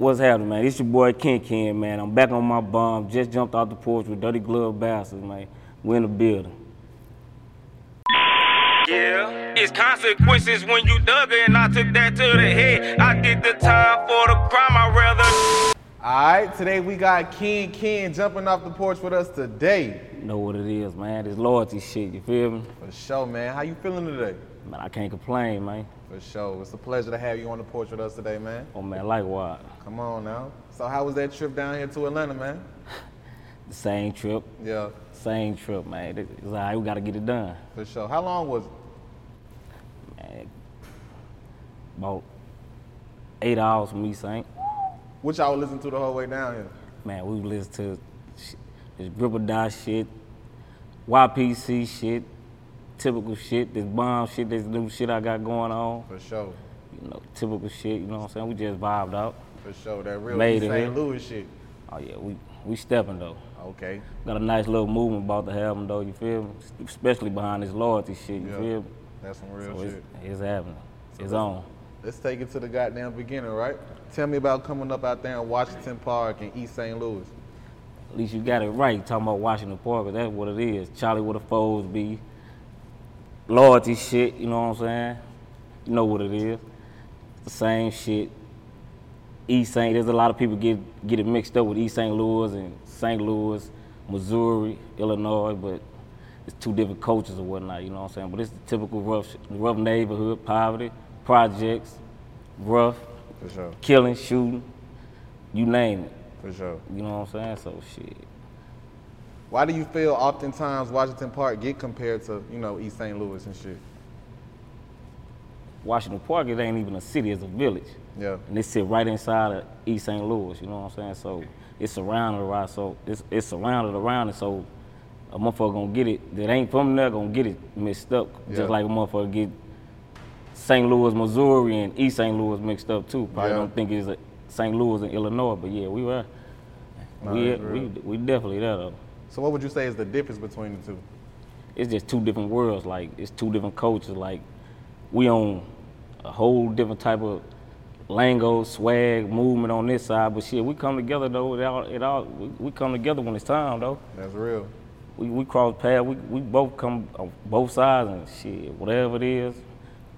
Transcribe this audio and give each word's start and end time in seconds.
What's 0.00 0.18
happening, 0.18 0.48
man? 0.48 0.64
It's 0.64 0.78
your 0.78 0.88
boy 0.88 1.12
Kin 1.12 1.40
Kin, 1.40 1.78
man. 1.78 2.00
I'm 2.00 2.14
back 2.14 2.30
on 2.30 2.42
my 2.42 2.62
bum. 2.62 3.10
Just 3.10 3.30
jumped 3.30 3.54
off 3.54 3.68
the 3.68 3.74
porch 3.74 4.06
with 4.06 4.18
Dirty 4.18 4.38
Glove 4.38 4.80
Bastards, 4.80 5.22
man. 5.22 5.46
We 5.84 5.94
in 5.98 6.02
the 6.04 6.08
building. 6.08 6.56
Yeah, 8.88 9.52
it's 9.58 9.70
consequences 9.70 10.64
when 10.64 10.86
you 10.86 11.00
dug 11.00 11.30
it, 11.32 11.46
and 11.46 11.54
I 11.54 11.68
took 11.68 11.92
that 11.92 12.16
to 12.16 12.32
the 12.32 12.50
head. 12.50 12.98
I 12.98 13.20
did 13.20 13.42
the 13.42 13.52
time 13.52 14.08
for 14.08 14.26
the 14.26 14.36
crime, 14.48 14.74
I 14.74 14.90
rather. 14.96 15.74
All 16.02 16.32
right, 16.32 16.56
today 16.56 16.80
we 16.80 16.96
got 16.96 17.30
Kin 17.32 17.70
Kin 17.70 18.14
jumping 18.14 18.48
off 18.48 18.64
the 18.64 18.70
porch 18.70 19.00
with 19.00 19.12
us 19.12 19.28
today. 19.28 20.00
You 20.18 20.24
know 20.24 20.38
what 20.38 20.56
it 20.56 20.66
is, 20.66 20.94
man. 20.94 21.24
This 21.24 21.36
loyalty 21.36 21.78
shit, 21.78 22.14
you 22.14 22.22
feel 22.22 22.52
me? 22.52 22.62
For 22.78 22.90
sure, 22.90 23.26
man. 23.26 23.54
How 23.54 23.60
you 23.60 23.76
feeling 23.82 24.06
today? 24.06 24.34
Man, 24.66 24.80
I 24.80 24.88
can't 24.88 25.10
complain, 25.10 25.64
man. 25.64 25.86
For 26.08 26.20
sure. 26.20 26.60
It's 26.62 26.72
a 26.72 26.76
pleasure 26.76 27.10
to 27.10 27.18
have 27.18 27.38
you 27.38 27.50
on 27.50 27.58
the 27.58 27.64
porch 27.64 27.90
with 27.90 28.00
us 28.00 28.14
today, 28.14 28.38
man. 28.38 28.66
Oh, 28.74 28.82
man, 28.82 29.06
likewise. 29.06 29.60
Come 29.84 29.98
on 30.00 30.24
now. 30.24 30.52
So 30.70 30.86
how 30.86 31.04
was 31.04 31.14
that 31.14 31.32
trip 31.32 31.54
down 31.54 31.76
here 31.76 31.86
to 31.86 32.06
Atlanta, 32.06 32.34
man? 32.34 32.62
The 33.68 33.76
same 33.76 34.12
trip, 34.12 34.42
Yeah, 34.64 34.88
same 35.12 35.56
trip, 35.56 35.86
man. 35.86 36.18
It's 36.18 36.42
we 36.42 36.50
gotta 36.84 37.00
get 37.00 37.14
it 37.14 37.24
done. 37.24 37.54
for 37.72 37.84
sure. 37.84 38.08
How 38.08 38.20
long 38.20 38.48
was 38.48 38.64
it? 38.64 38.70
Man, 40.16 40.50
about 41.96 42.24
eight 43.40 43.58
hours 43.58 43.90
from 43.90 44.02
me, 44.02 44.12
Saint. 44.12 44.44
What 45.22 45.36
y'all 45.38 45.56
listen 45.56 45.78
to 45.78 45.88
the 45.90 45.96
whole 46.00 46.14
way 46.14 46.26
down 46.26 46.54
here? 46.54 46.66
Man, 47.04 47.24
we 47.24 47.48
listen 47.48 47.72
to 47.74 47.98
this 48.98 49.08
Grip 49.16 49.34
or 49.34 49.38
Die 49.38 49.68
shit, 49.68 50.08
YPC 51.08 51.86
shit, 51.86 52.24
typical 53.00 53.34
shit, 53.34 53.72
this 53.72 53.84
bomb 53.84 54.28
shit, 54.28 54.48
this 54.48 54.64
new 54.64 54.88
shit 54.90 55.10
I 55.10 55.20
got 55.20 55.42
going 55.42 55.72
on. 55.72 56.04
For 56.06 56.20
sure. 56.20 56.52
You 57.02 57.08
know, 57.08 57.22
typical 57.34 57.68
shit, 57.68 58.00
you 58.02 58.06
know 58.06 58.18
what 58.18 58.24
I'm 58.24 58.30
saying? 58.30 58.48
We 58.48 58.54
just 58.54 58.78
vibed 58.80 59.14
out. 59.14 59.34
For 59.64 59.72
sure. 59.72 60.02
That 60.02 60.18
real 60.18 60.36
Made 60.36 60.62
it 60.62 60.68
St. 60.68 60.94
Louis 60.94 61.26
shit. 61.26 61.46
Oh 61.90 61.98
yeah, 61.98 62.16
we 62.16 62.36
we 62.64 62.76
stepping 62.76 63.18
though. 63.18 63.36
Okay. 63.64 64.00
Got 64.26 64.36
a 64.36 64.40
nice 64.44 64.66
little 64.66 64.86
movement 64.86 65.24
about 65.24 65.46
to 65.46 65.52
them 65.52 65.86
though, 65.86 66.00
you 66.00 66.12
feel 66.12 66.42
me? 66.44 66.50
Especially 66.86 67.30
behind 67.30 67.62
this 67.62 67.72
loyalty 67.72 68.14
shit, 68.14 68.42
you 68.42 68.48
Yeah. 68.48 68.58
feel 68.58 68.80
me? 68.82 68.88
That's 69.22 69.38
some 69.38 69.50
real 69.50 69.76
So 69.76 69.84
shit. 69.84 70.04
it's 70.22 70.40
happening. 70.40 70.76
It's 71.18 71.32
on. 71.32 71.64
Let's 72.02 72.18
take 72.18 72.40
it 72.40 72.50
to 72.52 72.60
the 72.60 72.68
goddamn 72.68 73.12
beginning, 73.12 73.50
right? 73.50 73.76
Tell 74.12 74.26
me 74.26 74.36
about 74.38 74.64
coming 74.64 74.90
up 74.90 75.04
out 75.04 75.22
there 75.22 75.40
in 75.40 75.48
Washington 75.48 75.96
Park 75.98 76.40
in 76.40 76.50
East 76.54 76.74
St. 76.74 76.98
Louis. 76.98 77.26
At 78.10 78.16
least 78.16 78.32
you 78.34 78.40
got 78.40 78.62
it 78.62 78.70
right. 78.70 79.04
Talking 79.06 79.24
about 79.24 79.38
Washington 79.38 79.78
Park, 79.78 80.12
that's 80.12 80.30
what 80.32 80.48
it 80.48 80.58
is. 80.58 80.88
Charlie 80.96 81.20
with 81.20 81.34
the 81.40 81.46
foes 81.48 81.84
be. 81.84 82.18
Loyalty 83.50 83.96
shit, 83.96 84.36
you 84.36 84.46
know 84.46 84.68
what 84.68 84.78
I'm 84.80 84.86
saying? 84.86 85.16
You 85.86 85.92
know 85.92 86.04
what 86.04 86.20
it 86.20 86.32
is. 86.32 86.60
The 87.42 87.50
same 87.50 87.90
shit. 87.90 88.30
East 89.48 89.72
St. 89.72 89.92
There's 89.92 90.06
a 90.06 90.12
lot 90.12 90.30
of 90.30 90.38
people 90.38 90.54
get 90.54 90.78
get 91.04 91.18
it 91.18 91.26
mixed 91.26 91.56
up 91.56 91.66
with 91.66 91.76
East 91.76 91.96
St. 91.96 92.14
Louis 92.14 92.52
and 92.52 92.78
St. 92.84 93.20
Louis, 93.20 93.68
Missouri, 94.08 94.78
Illinois, 94.98 95.54
but 95.54 95.80
it's 96.46 96.54
two 96.60 96.72
different 96.72 97.00
cultures 97.00 97.40
or 97.40 97.42
whatnot, 97.44 97.82
you 97.82 97.90
know 97.90 98.02
what 98.02 98.10
I'm 98.10 98.14
saying? 98.14 98.30
But 98.30 98.38
it's 98.38 98.50
the 98.50 98.58
typical 98.68 99.00
rough, 99.00 99.26
rough 99.50 99.76
neighborhood, 99.76 100.44
poverty, 100.44 100.92
projects, 101.24 101.96
rough, 102.60 102.96
For 103.42 103.48
sure. 103.50 103.72
killing, 103.80 104.14
shooting, 104.14 104.62
you 105.52 105.66
name 105.66 106.04
it. 106.04 106.12
For 106.40 106.52
sure. 106.52 106.80
You 106.94 107.02
know 107.02 107.18
what 107.18 107.34
I'm 107.34 107.56
saying? 107.56 107.56
So 107.56 107.82
shit. 107.96 108.16
Why 109.50 109.64
do 109.64 109.74
you 109.74 109.84
feel 109.84 110.12
oftentimes 110.14 110.90
Washington 110.90 111.30
Park 111.30 111.60
get 111.60 111.78
compared 111.78 112.24
to, 112.26 112.42
you 112.52 112.58
know, 112.58 112.78
East 112.78 112.98
St. 112.98 113.18
Louis 113.18 113.44
and 113.44 113.54
shit? 113.56 113.76
Washington 115.82 116.20
Park, 116.20 116.46
it 116.48 116.58
ain't 116.60 116.78
even 116.78 116.94
a 116.94 117.00
city, 117.00 117.32
it's 117.32 117.42
a 117.42 117.46
village. 117.46 117.88
Yeah. 118.18 118.36
And 118.48 118.58
it 118.58 118.64
sit 118.64 118.84
right 118.84 119.06
inside 119.06 119.56
of 119.56 119.64
East 119.86 120.06
St. 120.06 120.22
Louis, 120.22 120.60
you 120.60 120.68
know 120.68 120.80
what 120.80 120.92
I'm 120.92 120.96
saying? 120.96 121.14
So 121.14 121.42
it's 121.80 121.92
surrounded 121.92 122.40
around, 122.40 122.68
so 122.68 122.96
it's, 123.06 123.24
it's 123.30 123.46
surrounded 123.48 123.96
around 123.96 124.28
it, 124.28 124.36
so 124.36 124.64
a 125.32 125.38
motherfucker 125.38 125.72
gonna 125.72 125.92
get 125.92 126.06
it, 126.06 126.36
that 126.36 126.48
ain't 126.48 126.70
from 126.70 126.94
there 126.94 127.10
gonna 127.10 127.28
get 127.30 127.46
it 127.46 127.58
mixed 127.76 128.12
up. 128.12 128.28
Yeah. 128.48 128.56
Just 128.56 128.70
like 128.70 128.84
a 128.84 128.88
motherfucker 128.88 129.32
get 129.32 129.48
St. 130.54 130.88
Louis, 130.88 131.14
Missouri 131.14 131.78
and 131.78 131.98
East 131.98 132.18
St. 132.18 132.36
Louis 132.36 132.60
mixed 132.60 132.90
up 132.90 133.08
too. 133.08 133.28
Probably 133.32 133.50
Yeah. 133.50 133.56
don't 133.56 133.74
think 133.74 133.90
it's 133.90 134.06
a 134.06 134.16
St. 134.48 134.74
Louis 134.74 135.02
and 135.02 135.12
Illinois, 135.12 135.56
but 135.56 135.70
yeah, 135.70 135.88
we 135.88 136.02
were. 136.04 136.24
Nah, 137.22 137.32
we, 137.32 137.54
we, 137.54 137.80
we 137.80 138.16
definitely 138.18 138.60
there 138.60 138.76
though. 138.76 138.94
So 139.30 139.42
what 139.42 139.52
would 139.52 139.62
you 139.62 139.68
say 139.68 139.86
is 139.86 139.96
the 139.96 140.04
difference 140.04 140.40
between 140.40 140.80
the 140.80 140.86
two? 140.86 140.98
it's 141.76 141.90
just 141.90 142.08
two 142.08 142.20
different 142.20 142.50
worlds. 142.50 142.86
Like 142.86 143.10
it's 143.18 143.30
two 143.30 143.52
different 143.52 143.76
cultures. 143.76 144.16
Like 144.16 144.40
we 145.12 145.28
on 145.28 145.64
a 146.24 146.30
whole 146.30 146.68
different 146.68 147.00
type 147.00 147.22
of 147.22 147.42
lingo, 148.08 148.64
swag, 148.64 149.30
movement 149.30 149.72
on 149.72 149.86
this 149.86 150.06
side. 150.06 150.34
But 150.34 150.44
shit, 150.44 150.64
we 150.64 150.74
come 150.74 150.96
together 150.96 151.28
though. 151.28 151.54
It 151.54 151.64
all, 151.64 151.82
it 151.84 152.02
all 152.02 152.24
we, 152.24 152.48
we 152.58 152.70
come 152.70 152.92
together 152.92 153.22
when 153.22 153.34
it's 153.34 153.44
time 153.44 153.80
though. 153.80 153.98
That's 154.16 154.34
real. 154.34 154.66
We 155.16 155.28
we 155.28 155.44
cross 155.44 155.74
paths. 155.78 156.04
We 156.04 156.16
we 156.16 156.40
both 156.40 156.76
come 156.76 157.08
on 157.18 157.32
both 157.46 157.72
sides 157.72 158.10
and 158.10 158.28
shit. 158.28 158.72
Whatever 158.74 159.16
it 159.16 159.22
is, 159.22 159.54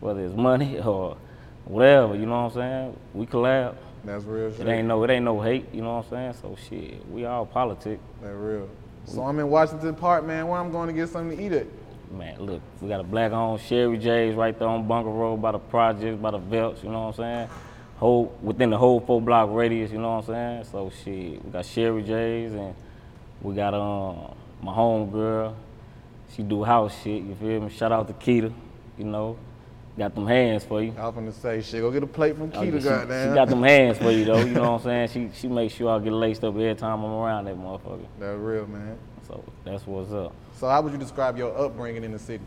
whether 0.01 0.21
it's 0.21 0.35
money 0.35 0.79
or 0.85 1.17
whatever, 1.65 2.15
you 2.17 2.27
know 2.27 2.45
what 2.45 2.57
I'm 2.57 2.95
saying. 2.95 2.97
We 3.15 3.27
collab. 3.27 3.77
That's 4.05 4.25
real 4.25 4.51
shit. 4.51 4.67
It 4.67 4.71
ain't 4.71 4.89
no 4.89 5.05
it 5.05 5.11
ain't 5.11 5.25
no 5.25 5.41
hate. 5.41 5.73
You 5.73 5.83
know 5.83 5.97
what 5.97 6.07
I'm 6.07 6.11
saying. 6.11 6.35
So 6.43 6.57
shit, 6.69 7.09
we 7.09 7.25
all 7.25 7.47
politic. 7.47 8.01
That 8.21 8.35
real. 8.35 8.69
So 9.07 9.23
I'm 9.23 9.39
in 9.39 9.49
Washington 9.49 9.95
Park, 9.95 10.25
man. 10.25 10.47
Where 10.49 10.61
I'm 10.61 10.71
going 10.71 10.89
to 10.89 10.93
get 10.93 11.09
something 11.09 11.37
to 11.37 11.45
eat 11.45 11.53
at? 11.53 11.67
Man, 12.11 12.39
look, 12.41 12.61
we 12.81 12.89
got 12.89 13.01
a 13.01 13.05
black 13.05 13.33
owned 13.33 13.61
Sherry 13.63 13.97
J's 13.97 14.35
right 14.35 14.59
there 14.59 14.69
on 14.69 14.87
Bunker 14.87 15.11
Road 15.11 15.41
by 15.41 15.53
the 15.53 15.59
projects, 15.59 16.21
by 16.21 16.31
the 16.31 16.39
Velts, 16.39 16.83
you 16.83 16.91
know 16.91 17.07
what 17.07 17.09
I'm 17.09 17.15
saying? 17.15 17.49
Whole 17.97 18.37
within 18.43 18.69
the 18.69 18.77
whole 18.77 19.01
four 19.01 19.21
block 19.21 19.49
radius, 19.51 19.91
you 19.91 19.99
know 19.99 20.17
what 20.17 20.29
I'm 20.29 20.63
saying? 20.63 20.65
So 20.65 20.91
shit, 20.91 21.43
we 21.43 21.51
got 21.51 21.65
Sherry 21.65 22.03
J's 22.03 22.53
and 22.53 22.75
we 23.41 23.55
got 23.55 23.73
um 23.73 24.35
my 24.61 24.73
home 24.75 25.11
girl. 25.11 25.57
She 26.35 26.43
do 26.43 26.63
house 26.63 26.95
shit, 27.03 27.23
you 27.23 27.35
feel 27.35 27.61
me? 27.63 27.71
Shout 27.71 27.93
out 27.93 28.09
to 28.09 28.15
Keita, 28.15 28.53
you 28.99 29.05
know. 29.05 29.39
Got 29.99 30.15
them 30.15 30.27
hands 30.27 30.65
for 30.65 30.83
you. 30.83 30.95
I 30.97 31.05
was 31.07 31.15
gonna 31.15 31.33
say, 31.33 31.61
shit, 31.61 31.81
go 31.83 31.91
get 31.91 32.03
a 32.03 32.07
plate 32.07 32.35
from 32.37 32.51
Oh, 32.55 32.61
Keita, 32.63 32.79
she, 32.79 32.85
goddamn. 32.89 33.31
she 33.31 33.35
got 33.35 33.49
them 33.49 33.63
hands 33.63 33.99
for 33.99 34.11
you 34.11 34.25
though, 34.25 34.39
you 34.39 34.47
know 34.55 34.73
what 34.73 34.87
I'm 34.87 35.09
saying? 35.09 35.09
She 35.33 35.39
she 35.39 35.49
makes 35.49 35.75
sure 35.75 35.91
I 35.91 35.99
get 36.03 36.13
laced 36.15 36.45
up 36.45 36.55
every 36.55 36.75
time 36.75 37.05
I'm 37.05 37.13
around 37.13 37.45
that 37.45 37.57
motherfucker. 37.57 38.07
That's 38.19 38.39
real, 38.39 38.67
man. 38.67 38.97
So 39.29 39.45
that's 39.65 39.87
what's 39.87 40.11
up. 40.13 40.33
So 40.55 40.67
how 40.69 40.81
would 40.81 40.93
you 40.93 40.99
describe 40.99 41.37
your 41.37 41.57
upbringing 41.59 42.05
in 42.05 42.13
the 42.13 42.19
city? 42.19 42.43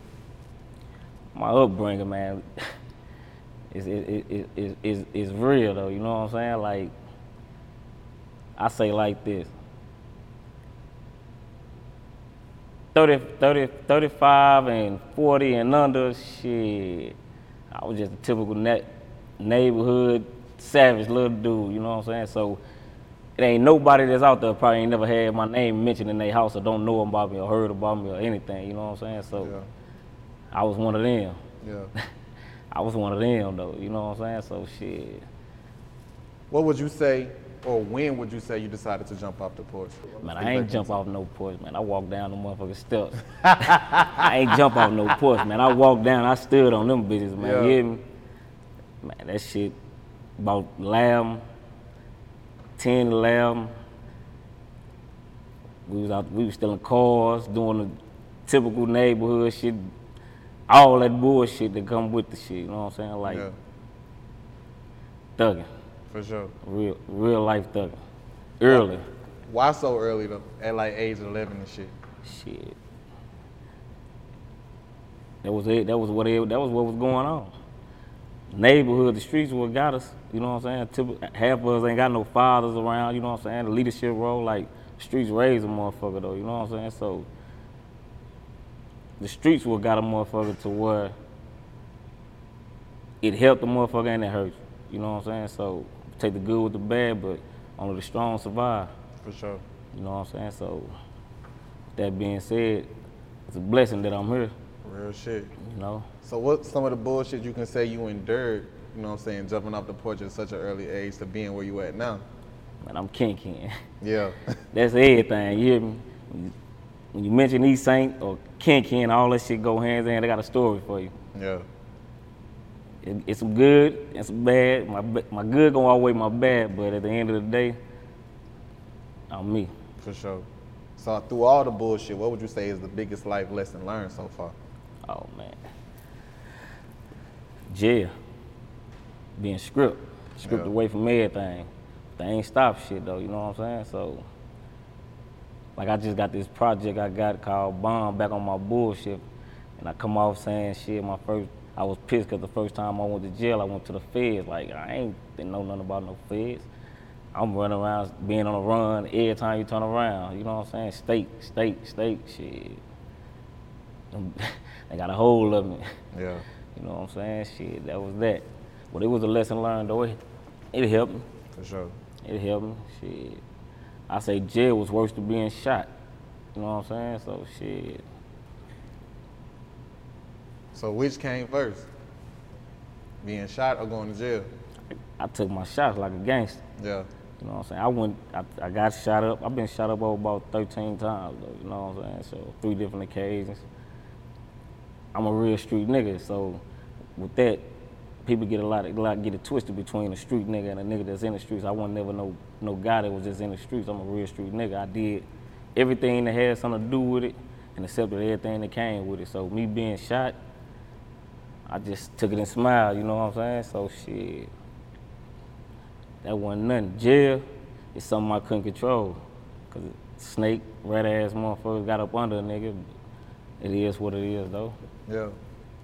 my 1.34 1.50
upbringing, 1.50 2.08
man, 2.08 2.42
is 3.74 3.86
is 3.86 4.24
is 4.28 4.46
is 4.56 4.76
is 4.82 5.04
is 5.14 5.32
real 5.32 5.74
though. 5.74 5.88
You 5.88 5.98
know 6.00 6.14
what 6.14 6.20
I'm 6.24 6.30
saying? 6.30 6.56
Like, 6.62 6.90
I 8.58 8.68
say 8.68 8.90
like 8.90 9.22
this. 9.22 9.46
30, 12.94 13.18
30, 13.38 13.66
35 13.86 14.66
and 14.68 15.00
40 15.14 15.54
and 15.54 15.74
under, 15.74 16.14
shit. 16.14 17.14
I 17.78 17.84
was 17.84 17.98
just 17.98 18.12
a 18.12 18.16
typical 18.16 18.54
net 18.54 18.84
neighborhood 19.38 20.24
savage 20.58 21.08
little 21.08 21.28
dude, 21.28 21.74
you 21.74 21.80
know 21.80 21.90
what 21.90 21.98
I'm 21.98 22.04
saying? 22.04 22.26
So 22.28 22.58
it 23.36 23.42
ain't 23.42 23.62
nobody 23.62 24.06
that's 24.06 24.22
out 24.22 24.40
there 24.40 24.54
probably 24.54 24.78
ain't 24.78 24.90
never 24.90 25.06
had 25.06 25.34
my 25.34 25.46
name 25.46 25.84
mentioned 25.84 26.08
in 26.08 26.16
their 26.16 26.32
house 26.32 26.56
or 26.56 26.60
don't 26.62 26.86
know 26.86 27.02
about 27.02 27.32
me 27.32 27.38
or 27.38 27.48
heard 27.48 27.70
about 27.70 27.96
me 27.96 28.10
or 28.10 28.16
anything, 28.16 28.68
you 28.68 28.72
know 28.72 28.92
what 28.92 29.02
I'm 29.02 29.22
saying? 29.22 29.22
So 29.24 29.44
Yeah. 29.44 30.58
I 30.58 30.62
was 30.62 30.76
one 30.78 30.94
of 30.94 31.02
them. 31.02 31.34
Yeah. 31.66 31.84
I 32.72 32.80
was 32.80 32.94
one 32.94 33.12
of 33.12 33.20
them 33.20 33.56
though, 33.56 33.76
you 33.78 33.90
know 33.90 34.08
what 34.08 34.20
I'm 34.20 34.42
saying? 34.42 34.42
So 34.42 34.66
shit. 34.78 35.22
What 36.48 36.64
would 36.64 36.78
you 36.78 36.88
say 36.88 37.28
or 37.66 37.80
when 37.82 38.16
would 38.16 38.32
you 38.32 38.38
say 38.40 38.58
you 38.58 38.68
decided 38.68 39.06
to 39.08 39.16
jump 39.16 39.40
off 39.40 39.56
the 39.56 39.62
porch? 39.62 39.90
Man, 40.22 40.36
I 40.36 40.52
ain't 40.52 40.70
jump 40.70 40.88
off 40.88 41.06
no 41.06 41.24
porch, 41.34 41.60
man. 41.60 41.74
I 41.74 41.80
walked 41.80 42.10
down 42.10 42.30
the 42.30 42.36
motherfucking 42.36 42.76
steps. 42.76 43.16
I 43.44 44.38
ain't 44.38 44.56
jump 44.56 44.76
off 44.76 44.92
no 44.92 45.08
porch, 45.16 45.44
man. 45.44 45.60
I 45.60 45.72
walked 45.72 46.04
down, 46.04 46.24
I 46.24 46.36
stood 46.36 46.72
on 46.72 46.86
them 46.86 47.08
bitches, 47.08 47.36
man. 47.36 47.50
Yeah. 47.50 47.62
You 47.62 47.68
hear 47.68 47.84
me? 47.84 47.98
Man, 49.02 49.26
that 49.26 49.40
shit 49.40 49.72
about 50.38 50.66
lamb, 50.80 51.40
10 52.78 53.10
lamb. 53.10 53.68
We 55.88 56.02
was 56.02 56.10
out, 56.10 56.30
we 56.30 56.44
was 56.44 56.54
stealing 56.54 56.78
cars, 56.78 57.46
doing 57.48 57.78
the 57.78 57.88
typical 58.46 58.86
neighborhood 58.86 59.52
shit, 59.52 59.74
all 60.68 60.98
that 61.00 61.20
bullshit 61.20 61.72
that 61.74 61.86
come 61.86 62.12
with 62.12 62.30
the 62.30 62.36
shit, 62.36 62.58
you 62.58 62.66
know 62.66 62.84
what 62.84 62.92
I'm 62.92 62.92
saying? 62.92 63.12
Like 63.12 63.38
Yeah, 63.38 63.50
thugging, 65.38 65.64
for 66.16 66.22
sure. 66.22 66.50
real, 66.64 66.96
real 67.08 67.44
life 67.44 67.70
thugging. 67.72 67.98
Early. 68.60 68.98
Why 69.52 69.72
so 69.72 69.98
early 69.98 70.26
though? 70.26 70.42
At 70.62 70.74
like 70.74 70.94
age 70.94 71.18
11 71.18 71.58
and 71.58 71.68
shit. 71.68 71.88
Shit. 72.24 72.76
That 75.42 75.52
was 75.52 75.66
it. 75.66 75.86
That 75.86 75.98
was 75.98 76.10
what 76.10 76.26
it, 76.26 76.48
that 76.48 76.58
was 76.58 76.70
what 76.70 76.86
was 76.86 76.96
going 76.96 77.26
on. 77.26 77.52
Neighborhood, 78.52 79.14
the 79.14 79.20
streets 79.20 79.52
what 79.52 79.72
got 79.74 79.94
us. 79.94 80.10
You 80.32 80.40
know 80.40 80.54
what 80.54 80.64
I'm 80.64 80.90
saying? 80.90 81.18
Half 81.34 81.58
of 81.58 81.66
us 81.84 81.88
ain't 81.88 81.96
got 81.96 82.10
no 82.10 82.24
fathers 82.24 82.74
around. 82.74 83.14
You 83.14 83.20
know 83.20 83.32
what 83.32 83.40
I'm 83.40 83.44
saying? 83.44 83.64
The 83.66 83.70
leadership 83.70 84.12
role, 84.14 84.42
like 84.42 84.66
streets 84.98 85.30
raised 85.30 85.64
a 85.64 85.68
motherfucker 85.68 86.22
though. 86.22 86.34
You 86.34 86.42
know 86.42 86.60
what 86.60 86.72
I'm 86.72 86.90
saying? 86.90 86.90
So 86.92 87.26
the 89.20 89.28
streets 89.28 89.66
what 89.66 89.82
got 89.82 89.98
a 89.98 90.02
motherfucker 90.02 90.58
to 90.62 90.68
where 90.68 91.12
it 93.20 93.34
helped 93.34 93.60
the 93.60 93.66
motherfucker 93.66 94.08
and 94.08 94.24
it 94.24 94.30
hurt. 94.30 94.46
you. 94.46 94.52
You 94.90 94.98
know 95.00 95.14
what 95.14 95.26
I'm 95.26 95.48
saying? 95.48 95.48
So 95.48 95.84
take 96.18 96.32
the 96.32 96.38
good 96.38 96.60
with 96.62 96.72
the 96.72 96.78
bad, 96.78 97.20
but 97.22 97.38
only 97.78 97.96
the 97.96 98.02
strong 98.02 98.38
survive. 98.38 98.88
For 99.24 99.32
sure. 99.32 99.58
You 99.96 100.02
know 100.02 100.10
what 100.10 100.16
I'm 100.16 100.32
saying? 100.32 100.50
So, 100.52 100.88
that 101.96 102.18
being 102.18 102.40
said, 102.40 102.86
it's 103.48 103.56
a 103.56 103.60
blessing 103.60 104.02
that 104.02 104.12
I'm 104.12 104.28
here, 104.28 104.50
Real 104.90 105.12
shit. 105.12 105.46
you 105.74 105.80
know? 105.80 106.02
So 106.22 106.38
what's 106.38 106.68
some 106.70 106.84
of 106.84 106.90
the 106.90 106.96
bullshit 106.96 107.42
you 107.42 107.52
can 107.52 107.66
say 107.66 107.84
you 107.84 108.06
endured, 108.08 108.66
you 108.94 109.02
know 109.02 109.08
what 109.08 109.14
I'm 109.14 109.24
saying, 109.24 109.48
jumping 109.48 109.74
off 109.74 109.86
the 109.86 109.94
porch 109.94 110.20
at 110.22 110.32
such 110.32 110.52
an 110.52 110.58
early 110.58 110.88
age 110.88 111.16
to 111.18 111.26
being 111.26 111.52
where 111.54 111.64
you 111.64 111.80
at 111.80 111.94
now? 111.94 112.18
Man, 112.84 112.96
I'm 112.96 113.08
Kin 113.08 113.36
Kin. 113.36 113.70
Yeah. 114.02 114.30
That's 114.74 114.94
everything, 114.94 115.58
you 115.58 115.64
hear 115.66 115.80
me? 115.80 115.98
When 117.12 117.24
you, 117.24 117.30
mention 117.30 117.64
East 117.64 117.84
Saint 117.84 118.20
or 118.20 118.38
Kin 118.58 118.84
Kin, 118.84 119.10
all 119.10 119.30
that 119.30 119.40
shit 119.40 119.62
go 119.62 119.78
hands 119.80 120.06
in 120.06 120.12
hand, 120.12 120.22
they 120.22 120.28
got 120.28 120.38
a 120.38 120.42
story 120.42 120.80
for 120.86 121.00
you. 121.00 121.10
yeah. 121.40 121.58
It, 123.06 123.22
it's 123.26 123.38
some 123.38 123.54
good 123.54 124.08
and 124.14 124.26
some 124.26 124.44
bad. 124.44 124.88
My, 124.88 125.00
my 125.30 125.44
good 125.44 125.72
gonna 125.72 125.88
outweigh 125.88 126.12
my 126.12 126.28
bad, 126.28 126.76
but 126.76 126.92
at 126.92 127.02
the 127.02 127.08
end 127.08 127.30
of 127.30 127.36
the 127.36 127.48
day, 127.50 127.76
I'm 129.30 129.52
me. 129.52 129.68
For 130.00 130.12
sure. 130.12 130.42
So 130.96 131.20
through 131.28 131.44
all 131.44 131.62
the 131.62 131.70
bullshit, 131.70 132.16
what 132.16 132.32
would 132.32 132.40
you 132.40 132.48
say 132.48 132.68
is 132.68 132.80
the 132.80 132.88
biggest 132.88 133.24
life 133.24 133.50
lesson 133.52 133.86
learned 133.86 134.10
so 134.10 134.28
far? 134.36 134.50
Oh 135.08 135.26
man. 135.38 135.54
Jail. 137.74 138.10
Being 139.40 139.58
stripped. 139.58 139.98
Stripped 140.36 140.64
Yeah. 140.64 140.70
away 140.70 140.88
from 140.88 141.06
everything. 141.06 141.66
They 142.18 142.24
ain't 142.24 142.46
stop 142.46 142.80
shit 142.80 143.04
though, 143.04 143.18
you 143.18 143.28
know 143.28 143.48
what 143.48 143.60
I'm 143.60 143.84
saying? 143.84 143.84
So 143.92 144.24
like 145.76 145.88
I 145.88 145.96
just 145.96 146.16
got 146.16 146.32
this 146.32 146.48
project 146.48 146.98
I 146.98 147.08
got 147.08 147.40
called 147.40 147.80
Bomb 147.80 148.16
back 148.18 148.32
on 148.32 148.42
my 148.42 148.56
bullshit. 148.56 149.20
And 149.78 149.88
I 149.88 149.92
come 149.92 150.16
off 150.16 150.42
saying 150.42 150.74
shit, 150.74 151.04
my 151.04 151.18
first 151.26 151.48
I 151.76 151.84
was 151.84 151.98
pissed 152.06 152.30
cause 152.30 152.40
the 152.40 152.48
first 152.48 152.74
time 152.74 153.00
I 153.00 153.04
went 153.04 153.22
to 153.24 153.38
jail, 153.38 153.60
I 153.60 153.64
went 153.64 153.84
to 153.86 153.92
the 153.92 154.00
feds. 154.00 154.48
Like 154.48 154.70
I 154.70 154.94
ain't 154.94 155.36
didn't 155.36 155.52
know 155.52 155.62
nothing 155.62 155.82
about 155.82 156.04
no 156.04 156.16
feds. 156.28 156.62
I'm 157.34 157.54
running 157.54 157.78
around 157.78 158.12
being 158.26 158.46
on 158.46 158.54
a 158.54 158.60
run 158.60 159.06
every 159.08 159.34
time 159.34 159.58
you 159.58 159.64
turn 159.64 159.82
around. 159.82 160.38
You 160.38 160.44
know 160.44 160.56
what 160.56 160.66
I'm 160.66 160.72
saying? 160.72 160.92
State, 160.92 161.28
state, 161.40 161.86
state, 161.86 162.20
shit. 162.34 162.72
they 164.90 164.96
got 164.96 165.10
a 165.10 165.12
hold 165.12 165.52
of 165.52 165.66
me. 165.66 165.78
Yeah. 166.18 166.38
You 166.76 166.82
know 166.82 166.92
what 166.92 167.10
I'm 167.10 167.14
saying? 167.14 167.46
Shit, 167.58 167.86
that 167.86 168.00
was 168.00 168.14
that. 168.20 168.42
But 168.92 169.02
it 169.02 169.06
was 169.06 169.22
a 169.22 169.26
lesson 169.26 169.60
learned 169.60 169.90
though. 169.90 170.04
It, 170.04 170.18
it 170.72 170.88
helped 170.88 171.12
me. 171.12 171.20
For 171.50 171.64
sure. 171.64 171.90
It 172.26 172.40
helped 172.40 172.66
me. 172.66 172.74
Shit. 173.00 173.38
I 174.08 174.18
say 174.20 174.40
jail 174.40 174.78
was 174.78 174.90
worse 174.90 175.12
than 175.12 175.26
being 175.26 175.50
shot. 175.50 175.88
You 176.54 176.62
know 176.62 176.78
what 176.78 176.90
I'm 176.90 177.18
saying? 177.18 177.20
So 177.24 177.46
shit. 177.58 178.00
So 180.76 180.92
which 180.92 181.18
came 181.18 181.48
first? 181.48 181.86
Being 183.24 183.48
shot 183.48 183.78
or 183.78 183.86
going 183.86 184.12
to 184.12 184.18
jail? 184.18 184.44
I 185.18 185.26
took 185.26 185.50
my 185.50 185.64
shots 185.64 185.96
like 185.96 186.12
a 186.12 186.16
gangster. 186.16 186.60
Yeah. 186.82 187.02
You 187.40 187.46
know 187.46 187.52
what 187.54 187.58
I'm 187.58 187.64
saying? 187.64 187.80
I 187.80 187.86
went, 187.86 188.16
I, 188.34 188.44
I 188.62 188.68
got 188.68 188.90
shot 188.90 189.24
up. 189.24 189.42
I've 189.42 189.56
been 189.56 189.66
shot 189.66 189.88
up 189.88 190.02
over 190.02 190.20
about 190.20 190.44
13 190.52 190.98
times 190.98 191.36
though. 191.40 191.56
You 191.62 191.70
know 191.70 191.94
what 191.94 192.04
I'm 192.04 192.12
saying? 192.12 192.24
So 192.30 192.54
three 192.60 192.74
different 192.74 193.04
occasions. 193.04 193.58
I'm 195.14 195.24
a 195.24 195.32
real 195.32 195.56
street 195.56 195.88
nigga, 195.88 196.20
so 196.20 196.60
with 197.16 197.34
that, 197.36 197.58
people 198.26 198.44
get 198.44 198.60
a 198.60 198.66
lot, 198.66 198.84
a 198.84 198.90
lot 198.90 199.22
get 199.22 199.34
it 199.34 199.42
twisted 199.42 199.74
between 199.76 200.12
a 200.12 200.16
street 200.16 200.46
nigga 200.46 200.72
and 200.72 200.80
a 200.80 200.82
nigga 200.82 201.06
that's 201.06 201.22
in 201.22 201.32
the 201.32 201.38
streets. 201.38 201.64
I 201.64 201.70
wasn't 201.70 201.94
never 201.94 202.12
no 202.12 202.36
no 202.60 202.74
guy 202.74 203.00
that 203.00 203.10
was 203.10 203.24
just 203.24 203.40
in 203.40 203.50
the 203.50 203.56
streets. 203.56 203.88
I'm 203.88 203.98
a 203.98 204.04
real 204.04 204.26
street 204.26 204.52
nigga. 204.52 204.76
I 204.76 204.84
did 204.84 205.24
everything 205.74 206.26
that 206.26 206.34
had 206.34 206.58
something 206.58 206.84
to 206.84 206.90
do 206.90 207.00
with 207.00 207.24
it 207.24 207.34
and 207.76 207.84
accepted 207.86 208.20
everything 208.20 208.60
that 208.60 208.72
came 208.72 209.06
with 209.06 209.20
it. 209.20 209.28
So 209.28 209.48
me 209.48 209.64
being 209.64 209.96
shot, 209.96 210.34
I 211.68 211.78
just 211.78 212.16
took 212.16 212.32
it 212.32 212.38
and 212.38 212.48
smiled. 212.48 212.96
You 212.96 213.02
know 213.02 213.16
what 213.16 213.22
I'm 213.22 213.34
saying? 213.34 213.62
So 213.64 213.90
shit. 214.04 214.48
That 216.22 216.36
wasn't 216.36 216.64
nothing. 216.64 216.98
Jail 216.98 217.42
is 217.94 218.04
something 218.04 218.32
I 218.32 218.40
couldn't 218.40 218.62
control. 218.64 219.16
Cause 219.70 219.82
snake, 220.16 220.62
red 220.84 221.06
ass 221.06 221.32
motherfuckers 221.32 221.86
got 221.86 222.00
up 222.00 222.14
under 222.14 222.38
a 222.38 222.42
nigga. 222.42 222.76
It 223.62 223.70
is 223.70 223.98
what 223.98 224.14
it 224.14 224.22
is 224.22 224.50
though. 224.50 224.72
Yeah. 225.10 225.28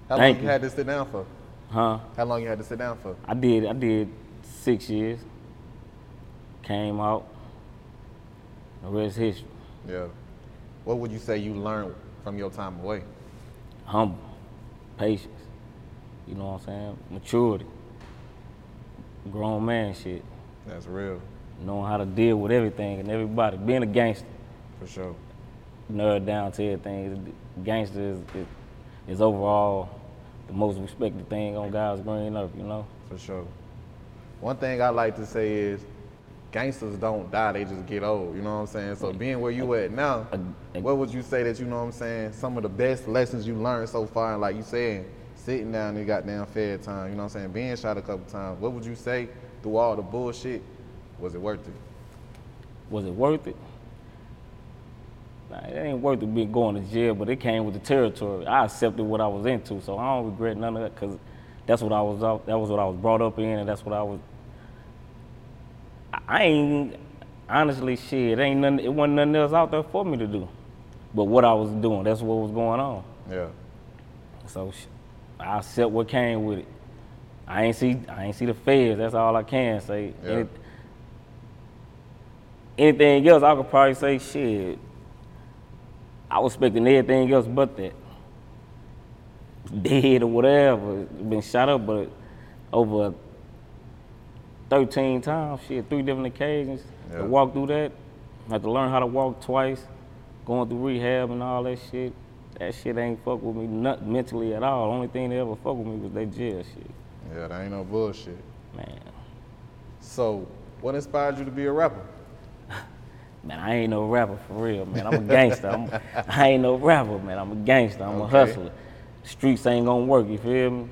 How 0.09 0.17
Thank 0.17 0.37
long 0.37 0.43
you. 0.43 0.43
you 0.43 0.49
had 0.49 0.61
to 0.61 0.69
sit 0.69 0.85
down 0.87 1.09
for? 1.09 1.25
Huh? 1.69 1.99
How 2.15 2.25
long 2.25 2.41
you 2.41 2.47
had 2.47 2.59
to 2.59 2.63
sit 2.63 2.77
down 2.77 2.97
for? 2.97 3.15
I 3.25 3.33
did 3.33 3.65
I 3.65 3.73
did 3.73 4.09
six 4.43 4.89
years. 4.89 5.19
Came 6.61 6.99
out. 6.99 7.27
The 8.83 8.89
rest 8.89 9.17
history. 9.17 9.47
Yeah. 9.87 10.07
What 10.83 10.97
would 10.97 11.11
you 11.11 11.19
say 11.19 11.37
you 11.37 11.53
learned 11.53 11.95
from 12.23 12.37
your 12.37 12.49
time 12.49 12.79
away? 12.79 13.03
Humble. 13.85 14.17
Patience. 14.97 15.42
You 16.27 16.35
know 16.35 16.45
what 16.45 16.61
I'm 16.61 16.65
saying? 16.65 16.97
Maturity. 17.11 17.65
Grown 19.31 19.65
man 19.65 19.93
shit. 19.93 20.23
That's 20.67 20.85
real. 20.85 21.21
Knowing 21.63 21.85
how 21.87 21.97
to 21.97 22.05
deal 22.05 22.37
with 22.37 22.51
everything 22.51 22.99
and 22.99 23.09
everybody. 23.09 23.57
Being 23.57 23.83
a 23.83 23.87
gangster. 23.87 24.25
For 24.79 24.87
sure. 24.87 25.15
Nerd 25.91 26.25
down 26.25 26.51
to 26.53 26.63
everything. 26.63 27.33
Gangster 27.63 28.01
is, 28.01 28.19
is, 28.35 28.47
is 29.07 29.21
overall 29.21 29.89
the 30.47 30.53
most 30.53 30.77
respected 30.77 31.29
thing 31.29 31.55
on 31.57 31.71
God's 31.71 32.01
green 32.01 32.35
earth, 32.35 32.51
you 32.57 32.63
know? 32.63 32.85
For 33.09 33.17
sure. 33.17 33.47
One 34.41 34.57
thing 34.57 34.81
I 34.81 34.89
like 34.89 35.15
to 35.17 35.25
say 35.25 35.53
is 35.53 35.81
gangsters 36.51 36.97
don't 36.97 37.31
die, 37.31 37.51
they 37.53 37.63
just 37.65 37.85
get 37.85 38.03
old. 38.03 38.35
You 38.35 38.41
know 38.41 38.55
what 38.55 38.61
I'm 38.61 38.67
saying? 38.67 38.95
So 38.95 39.13
being 39.13 39.39
where 39.39 39.51
you 39.51 39.73
at 39.75 39.91
now, 39.91 40.27
what 40.73 40.97
would 40.97 41.13
you 41.13 41.21
say 41.21 41.43
that 41.43 41.59
you 41.59 41.65
know 41.65 41.77
what 41.77 41.83
I'm 41.83 41.91
saying? 41.91 42.33
Some 42.33 42.57
of 42.57 42.63
the 42.63 42.69
best 42.69 43.07
lessons 43.07 43.47
you 43.47 43.55
learned 43.55 43.89
so 43.89 44.05
far, 44.05 44.37
like 44.37 44.55
you 44.55 44.63
saying, 44.63 45.05
sitting 45.43 45.71
down 45.71 45.97
in 45.97 46.05
goddamn 46.05 46.45
fair 46.47 46.77
time, 46.77 47.09
you 47.09 47.15
know 47.15 47.23
what 47.23 47.35
I'm 47.35 47.41
saying? 47.41 47.51
Being 47.51 47.75
shot 47.75 47.97
a 47.97 48.01
couple 48.01 48.25
times. 48.25 48.59
What 48.61 48.71
would 48.71 48.85
you 48.85 48.95
say 48.95 49.27
through 49.61 49.77
all 49.77 49.95
the 49.95 50.01
bullshit? 50.01 50.61
Was 51.19 51.35
it 51.35 51.41
worth 51.41 51.67
it? 51.67 51.73
Was 52.89 53.05
it 53.05 53.11
worth 53.13 53.47
it? 53.47 53.55
Nah, 55.49 55.59
it 55.67 55.75
ain't 55.75 55.99
worth 55.99 56.23
it 56.23 56.33
being 56.33 56.51
going 56.51 56.75
to 56.75 56.91
jail, 56.91 57.13
but 57.13 57.29
it 57.29 57.39
came 57.39 57.65
with 57.65 57.73
the 57.73 57.79
territory. 57.81 58.45
I 58.47 58.65
accepted 58.65 59.03
what 59.03 59.19
I 59.19 59.27
was 59.27 59.45
into, 59.45 59.81
so 59.81 59.97
I 59.97 60.15
don't 60.15 60.31
regret 60.31 60.57
none 60.57 60.77
of 60.77 60.83
that 60.83 60.95
because 60.95 61.17
that's 61.65 61.81
what 61.81 61.91
I 61.91 62.01
was 62.01 62.23
out, 62.23 62.45
that 62.45 62.57
was 62.57 62.69
what 62.69 62.79
I 62.79 62.85
was 62.85 62.97
brought 62.97 63.21
up 63.21 63.37
in, 63.37 63.59
and 63.59 63.67
that's 63.67 63.85
what 63.85 63.93
I 63.93 64.01
was. 64.01 64.19
I- 66.27 66.43
ain't 66.43 66.95
honestly 67.49 67.97
shit. 67.97 68.39
It 68.39 68.41
ain't 68.41 68.61
nothing. 68.61 68.79
It 68.79 68.93
wasn't 68.93 69.15
nothing 69.15 69.35
else 69.35 69.53
out 69.53 69.71
there 69.71 69.83
for 69.83 70.05
me 70.05 70.17
to 70.17 70.27
do, 70.27 70.47
but 71.13 71.25
what 71.25 71.43
I 71.43 71.53
was 71.53 71.69
doing. 71.69 72.03
That's 72.03 72.21
what 72.21 72.35
was 72.35 72.51
going 72.51 72.79
on. 72.79 73.03
Yeah. 73.29 73.47
So 74.47 74.71
I 75.39 75.57
accept 75.57 75.91
what 75.91 76.07
came 76.07 76.45
with 76.45 76.59
it. 76.59 76.67
I 77.47 77.65
ain't 77.65 77.75
see 77.75 77.99
I 78.07 78.25
ain't 78.25 78.35
see 78.35 78.45
the 78.45 78.53
feds. 78.53 78.97
That's 78.97 79.13
all 79.13 79.35
I 79.35 79.43
can 79.43 79.81
say. 79.81 80.13
Yeah. 80.23 80.31
Any- 80.31 80.49
anything 82.77 83.27
else, 83.27 83.43
I 83.43 83.55
could 83.55 83.69
probably 83.69 83.93
say 83.95 84.17
shit. 84.19 84.79
I 86.29 86.39
was 86.39 86.53
expecting 86.53 86.87
everything 86.87 87.31
else 87.31 87.47
but 87.47 87.75
that. 87.77 87.93
Dead 89.83 90.23
or 90.23 90.27
whatever, 90.27 91.03
been 91.03 91.41
shot 91.41 91.69
up, 91.69 91.85
but 91.85 92.09
over 92.71 93.13
13 94.69 95.21
times, 95.21 95.61
shit, 95.67 95.87
three 95.89 96.01
different 96.01 96.27
occasions. 96.27 96.81
Yeah. 97.11 97.19
To 97.19 97.25
walk 97.25 97.53
through 97.53 97.67
that, 97.67 97.91
had 98.49 98.61
to 98.63 98.71
learn 98.71 98.89
how 98.89 98.99
to 98.99 99.05
walk 99.05 99.41
twice, 99.41 99.81
going 100.45 100.67
through 100.67 100.87
rehab 100.87 101.31
and 101.31 101.41
all 101.43 101.63
that 101.63 101.79
shit. 101.91 102.13
That 102.59 102.75
shit 102.75 102.97
ain't 102.97 103.23
fuck 103.23 103.41
with 103.41 103.55
me 103.55 103.65
not 103.67 104.05
mentally 104.05 104.53
at 104.53 104.63
all. 104.63 104.91
Only 104.91 105.07
thing 105.07 105.29
that 105.29 105.37
ever 105.37 105.55
fuck 105.55 105.75
with 105.77 105.87
me 105.87 105.95
was 105.97 106.11
that 106.13 106.35
jail 106.35 106.63
shit. 106.63 106.89
Yeah, 107.35 107.47
that 107.47 107.61
ain't 107.61 107.71
no 107.71 107.83
bullshit. 107.83 108.37
Man. 108.75 108.99
So 109.99 110.47
What 110.81 110.95
inspired 110.95 111.37
you 111.39 111.45
to 111.45 111.51
be 111.51 111.65
a 111.65 111.71
rapper? 111.71 112.01
Man, 113.43 113.59
I 113.59 113.75
ain't 113.75 113.89
no 113.89 114.05
rapper 114.05 114.37
for 114.47 114.53
real, 114.53 114.85
man. 114.85 115.07
I'm 115.07 115.13
a 115.15 115.21
gangster. 115.21 115.67
I'm, 115.69 115.89
I 116.29 116.49
ain't 116.49 116.61
no 116.63 116.75
rapper, 116.75 117.17
man. 117.19 117.37
I'm 117.39 117.51
a 117.51 117.55
gangster. 117.55 118.03
I'm 118.03 118.21
Okay. 118.21 118.25
a 118.25 118.45
hustler. 118.45 118.71
Streets 119.23 119.65
ain't 119.65 119.85
gonna 119.85 120.05
work, 120.05 120.27
you 120.27 120.37
feel 120.37 120.69
me? 120.71 120.89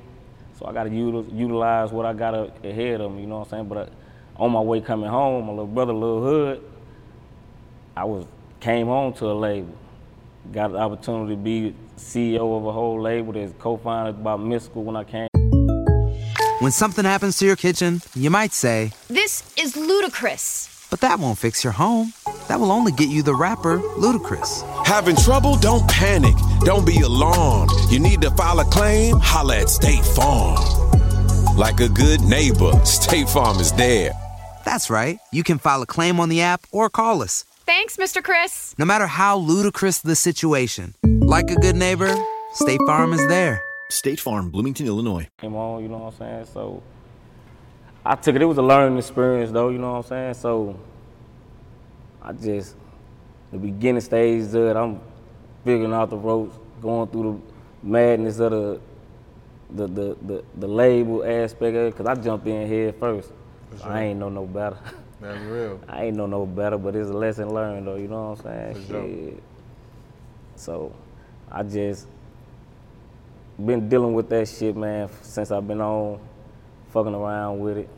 So 0.58 0.66
I 0.66 0.72
gotta 0.72 0.90
util- 0.90 1.30
utilize 1.36 1.92
what 1.92 2.06
I 2.06 2.12
got 2.14 2.34
ahead 2.64 3.00
of 3.00 3.12
me, 3.12 3.22
you 3.22 3.26
know 3.26 3.38
what 3.38 3.44
I'm 3.48 3.50
saying? 3.50 3.68
But 3.68 3.78
uh, 3.78 3.86
on 4.42 4.52
my 4.52 4.60
way 4.60 4.80
coming 4.80 5.08
home, 5.10 5.44
my 5.44 5.50
little 5.50 5.66
brother, 5.66 5.92
Lil 5.92 6.22
Hood, 6.22 6.64
I 7.96 8.04
was 8.04 8.24
came 8.60 8.86
home 8.86 9.12
to 9.14 9.26
a 9.30 9.32
label. 9.34 9.74
Got 10.50 10.72
the 10.72 10.78
opportunity 10.78 11.34
to 11.36 11.40
be 11.40 11.74
CEO 11.96 12.56
of 12.58 12.66
a 12.66 12.72
whole 12.72 13.00
label 13.00 13.32
that's 13.32 13.52
co-founded 13.58 14.22
by 14.24 14.36
Mystikal 14.36 14.82
when 14.82 14.96
I 14.96 15.04
came. 15.04 15.28
When 16.60 16.72
something 16.72 17.04
happens 17.04 17.38
to 17.38 17.46
your 17.46 17.56
kitchen, 17.56 18.02
you 18.14 18.30
might 18.30 18.52
say, 18.52 18.92
This 19.08 19.42
is 19.56 19.76
ludicrous. 19.76 20.86
but 20.90 21.00
that 21.00 21.18
won't 21.18 21.38
fix 21.38 21.64
your 21.64 21.72
home. 21.72 22.12
That 22.48 22.60
will 22.60 22.72
only 22.72 22.92
get 22.92 23.08
you 23.08 23.22
the 23.22 23.34
rapper, 23.34 23.78
Ludacris. 23.96 24.62
Having 24.86 25.16
trouble? 25.16 25.56
Don't 25.56 25.88
panic. 25.88 26.34
Don't 26.60 26.84
be 26.86 27.00
alarmed. 27.00 27.70
You 27.88 27.98
need 27.98 28.20
to 28.22 28.30
file 28.32 28.60
a 28.60 28.64
claim? 28.64 29.16
Holla 29.20 29.60
at 29.60 29.70
State 29.70 30.04
Farm. 30.04 30.58
Like 31.56 31.80
a 31.80 31.88
good 31.88 32.20
neighbor, 32.22 32.72
State 32.84 33.28
Farm 33.28 33.58
is 33.58 33.72
there. 33.72 34.12
That's 34.64 34.90
right. 34.90 35.18
You 35.32 35.42
can 35.44 35.58
file 35.58 35.82
a 35.82 35.86
claim 35.86 36.20
on 36.20 36.28
the 36.28 36.42
app 36.42 36.66
or 36.72 36.88
call 36.90 37.22
us, 37.22 37.44
Thanks, 37.64 37.96
Mr. 37.96 38.22
Chris. 38.22 38.74
no 38.78 38.84
matter 38.84 39.06
how 39.06 39.36
ludicrous 39.38 40.00
the 40.00 40.16
situation. 40.16 40.94
Like 41.04 41.50
a 41.50 41.54
good 41.56 41.76
neighbor, 41.76 42.12
State 42.54 42.80
Farm 42.86 43.12
is 43.12 43.26
there. 43.28 43.62
State 43.90 44.18
Farm, 44.20 44.50
Bloomington, 44.50 44.86
Illinois. 44.86 45.28
came 45.38 45.54
on, 45.54 45.82
you 45.82 45.88
know 45.88 45.98
what 45.98 46.14
I'm 46.14 46.18
saying? 46.18 46.46
So 46.46 46.82
I 48.04 48.14
took 48.16 48.34
it, 48.34 48.42
it 48.42 48.46
was 48.46 48.58
a 48.58 48.62
learning 48.62 48.98
experience 48.98 49.50
though, 49.52 49.68
you 49.68 49.78
know 49.78 49.92
what 49.92 49.98
I'm 49.98 50.08
saying? 50.08 50.34
So 50.34 50.78
I 52.20 52.32
just, 52.32 52.74
the 53.52 53.58
beginning 53.58 54.00
stage 54.00 54.42
of 54.44 54.54
it, 54.56 54.76
I'm 54.76 55.00
figuring 55.64 55.92
out 55.92 56.10
the 56.10 56.16
ropes, 56.16 56.56
going 56.80 57.08
through 57.08 57.42
the 57.82 57.88
madness 57.88 58.38
of 58.40 58.50
the, 58.50 58.80
the, 59.70 59.86
the, 59.86 60.16
the, 60.22 60.44
the 60.56 60.66
label 60.66 61.24
aspect 61.24 61.76
of 61.76 61.86
it, 61.86 61.96
because 61.96 62.06
I 62.06 62.20
jumped 62.20 62.46
in 62.46 62.66
head 62.66 62.96
first. 62.98 63.30
I 63.84 64.02
ain't 64.04 64.18
know 64.20 64.28
no 64.28 64.46
better. 64.46 64.78
That's 65.22 65.40
real. 65.44 65.80
I 65.88 66.04
ain't 66.06 66.16
know 66.16 66.26
no 66.26 66.44
better, 66.46 66.76
but 66.76 66.96
it's 66.96 67.08
a 67.08 67.12
lesson 67.12 67.54
learned 67.54 67.86
though, 67.86 67.94
you 67.94 68.08
know 68.08 68.30
what 68.30 68.44
I'm 68.44 68.74
saying? 68.74 68.86
For 68.86 68.92
sure. 68.92 69.32
So 70.56 70.94
I 71.50 71.62
just 71.62 72.08
been 73.64 73.88
dealing 73.88 74.14
with 74.14 74.28
that 74.30 74.48
shit, 74.48 74.76
man, 74.76 75.08
since 75.22 75.50
I've 75.50 75.66
been 75.66 75.80
on, 75.80 76.18
fucking 76.90 77.14
around 77.14 77.60
with 77.60 77.78
it, 77.78 77.88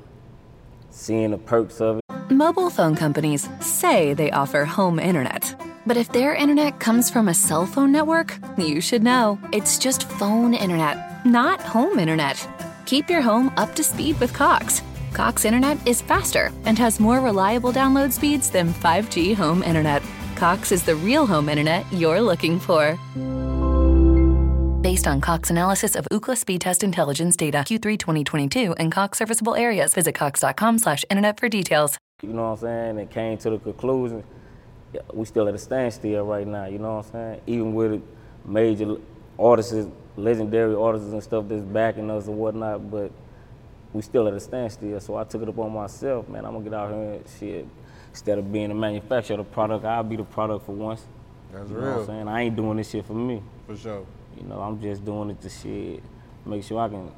seeing 0.90 1.30
the 1.30 1.38
perks 1.38 1.80
of 1.80 1.98
it. 1.98 2.04
Mobile 2.30 2.70
phone 2.70 2.94
companies 2.94 3.48
say 3.60 4.14
they 4.14 4.30
offer 4.30 4.64
home 4.64 4.98
internet. 4.98 5.54
But 5.86 5.96
if 5.96 6.10
their 6.12 6.34
internet 6.34 6.80
comes 6.80 7.10
from 7.10 7.28
a 7.28 7.34
cell 7.34 7.66
phone 7.66 7.92
network, 7.92 8.38
you 8.56 8.80
should 8.80 9.02
know. 9.02 9.38
It's 9.52 9.78
just 9.78 10.08
phone 10.12 10.54
internet, 10.54 11.26
not 11.26 11.60
home 11.60 11.98
internet. 11.98 12.48
Keep 12.86 13.10
your 13.10 13.20
home 13.20 13.52
up 13.56 13.74
to 13.74 13.84
speed 13.84 14.18
with 14.20 14.32
Cox. 14.32 14.82
Cox 15.14 15.44
internet 15.44 15.78
is 15.86 16.02
faster 16.02 16.52
and 16.64 16.76
has 16.76 16.98
more 16.98 17.20
reliable 17.20 17.72
download 17.72 18.12
speeds 18.12 18.50
than 18.50 18.74
5G 18.74 19.32
home 19.32 19.62
internet. 19.62 20.02
Cox 20.34 20.72
is 20.72 20.82
the 20.82 20.96
real 20.96 21.24
home 21.24 21.48
internet 21.48 21.86
you're 21.92 22.20
looking 22.20 22.58
for. 22.58 22.98
Based 24.82 25.06
on 25.06 25.20
Cox 25.20 25.50
analysis 25.50 25.94
of 25.94 26.04
Ookla 26.10 26.36
speed 26.36 26.62
test 26.62 26.82
intelligence 26.82 27.36
data 27.36 27.58
Q3 27.58 27.96
2022 27.96 28.72
and 28.72 28.90
Cox 28.90 29.18
serviceable 29.18 29.54
areas, 29.54 29.94
visit 29.94 30.16
cox.com/internet 30.16 31.38
for 31.38 31.48
details. 31.48 31.96
You 32.20 32.30
know 32.30 32.50
what 32.50 32.58
I'm 32.58 32.58
saying? 32.58 32.98
And 32.98 33.08
came 33.08 33.38
to 33.38 33.50
the 33.50 33.58
conclusion, 33.58 34.24
we 35.12 35.24
still 35.26 35.46
at 35.48 35.54
a 35.54 35.58
standstill 35.58 36.26
right 36.26 36.46
now. 36.46 36.64
You 36.66 36.78
know 36.78 36.96
what 36.96 37.06
I'm 37.06 37.12
saying? 37.12 37.40
Even 37.46 37.72
with 37.72 38.02
major 38.44 38.96
artists, 39.38 39.86
legendary 40.16 40.74
artists 40.74 41.12
and 41.12 41.22
stuff 41.22 41.44
that's 41.46 41.62
backing 41.62 42.10
us 42.10 42.26
and 42.26 42.36
whatnot, 42.36 42.90
but 42.90 43.12
we 43.94 44.02
still 44.02 44.28
at 44.28 44.34
a 44.34 44.40
standstill. 44.40 45.00
So 45.00 45.16
I 45.16 45.24
took 45.24 45.40
it 45.42 45.48
upon 45.48 45.72
myself, 45.72 46.28
man. 46.28 46.44
I'm 46.44 46.52
gonna 46.52 46.64
get 46.64 46.74
out 46.74 46.90
here 46.90 47.12
and 47.14 47.24
shit. 47.38 47.66
Instead 48.10 48.38
of 48.38 48.52
being 48.52 48.70
a 48.70 48.74
manufacturer 48.74 49.38
of 49.40 49.46
the 49.46 49.52
product, 49.52 49.84
I'll 49.84 50.02
be 50.02 50.16
the 50.16 50.24
product 50.24 50.66
for 50.66 50.72
once. 50.72 51.06
That's 51.52 51.70
you 51.70 51.76
know 51.76 51.80
what 51.80 51.88
real. 51.88 52.00
I'm 52.00 52.06
saying? 52.06 52.28
I 52.28 52.42
ain't 52.42 52.56
doing 52.56 52.76
this 52.76 52.90
shit 52.90 53.06
for 53.06 53.14
me. 53.14 53.42
For 53.66 53.76
sure. 53.76 54.04
You 54.36 54.42
know, 54.44 54.60
I'm 54.60 54.80
just 54.80 55.04
doing 55.04 55.30
it 55.30 55.40
to 55.40 55.48
shit, 55.48 56.02
make 56.44 56.64
sure 56.64 56.80
I 56.80 56.88
can 56.88 57.10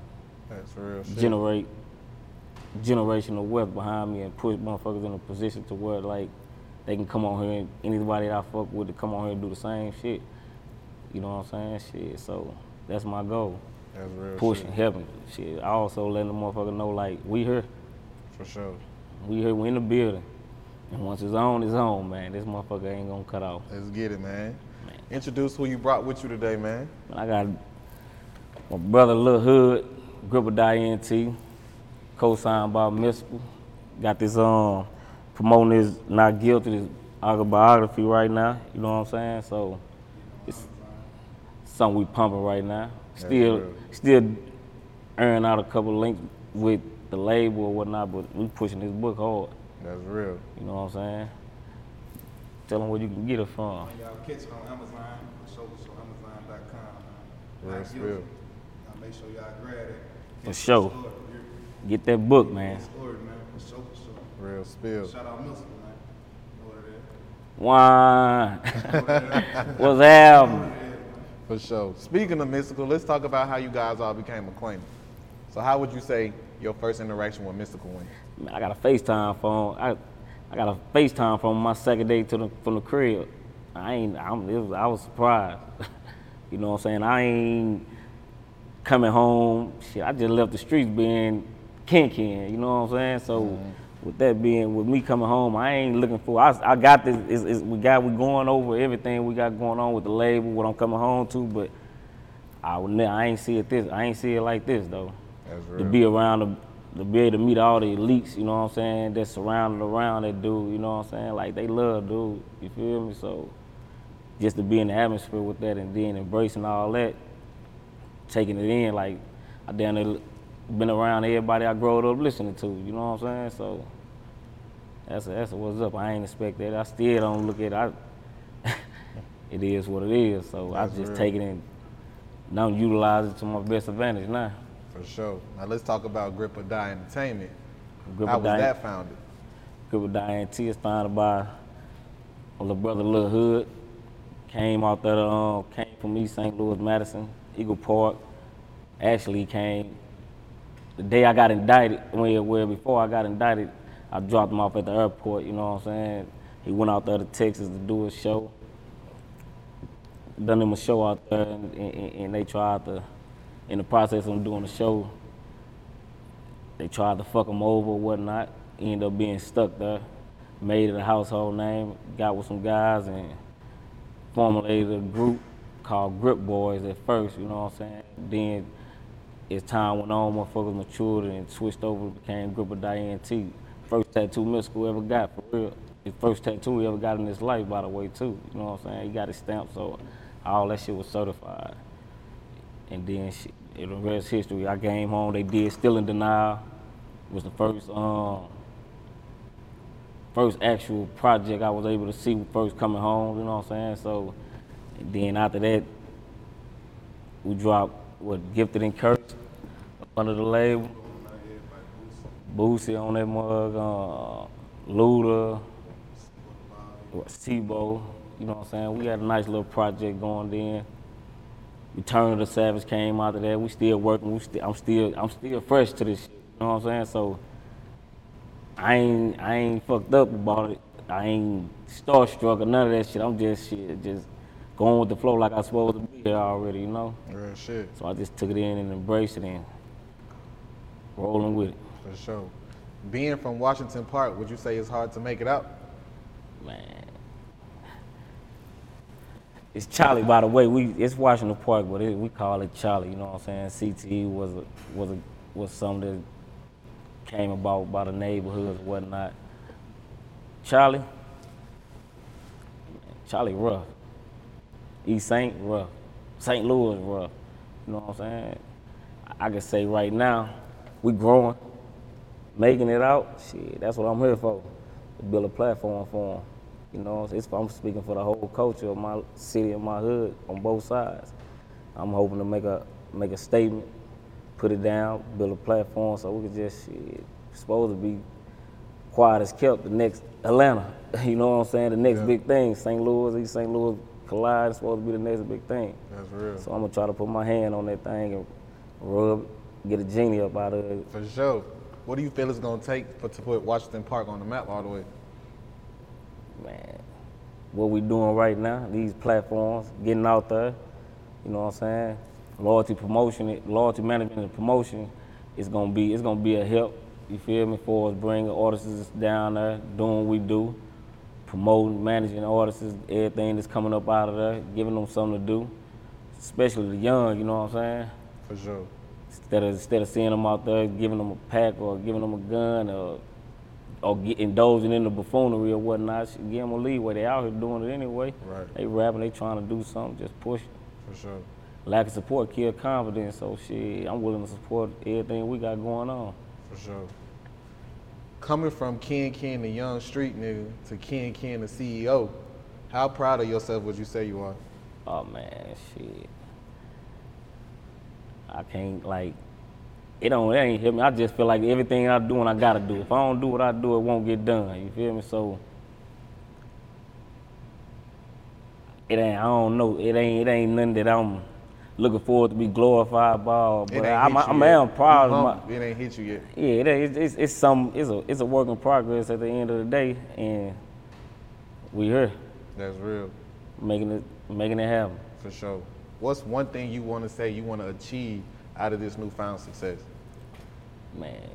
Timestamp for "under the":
210.16-210.42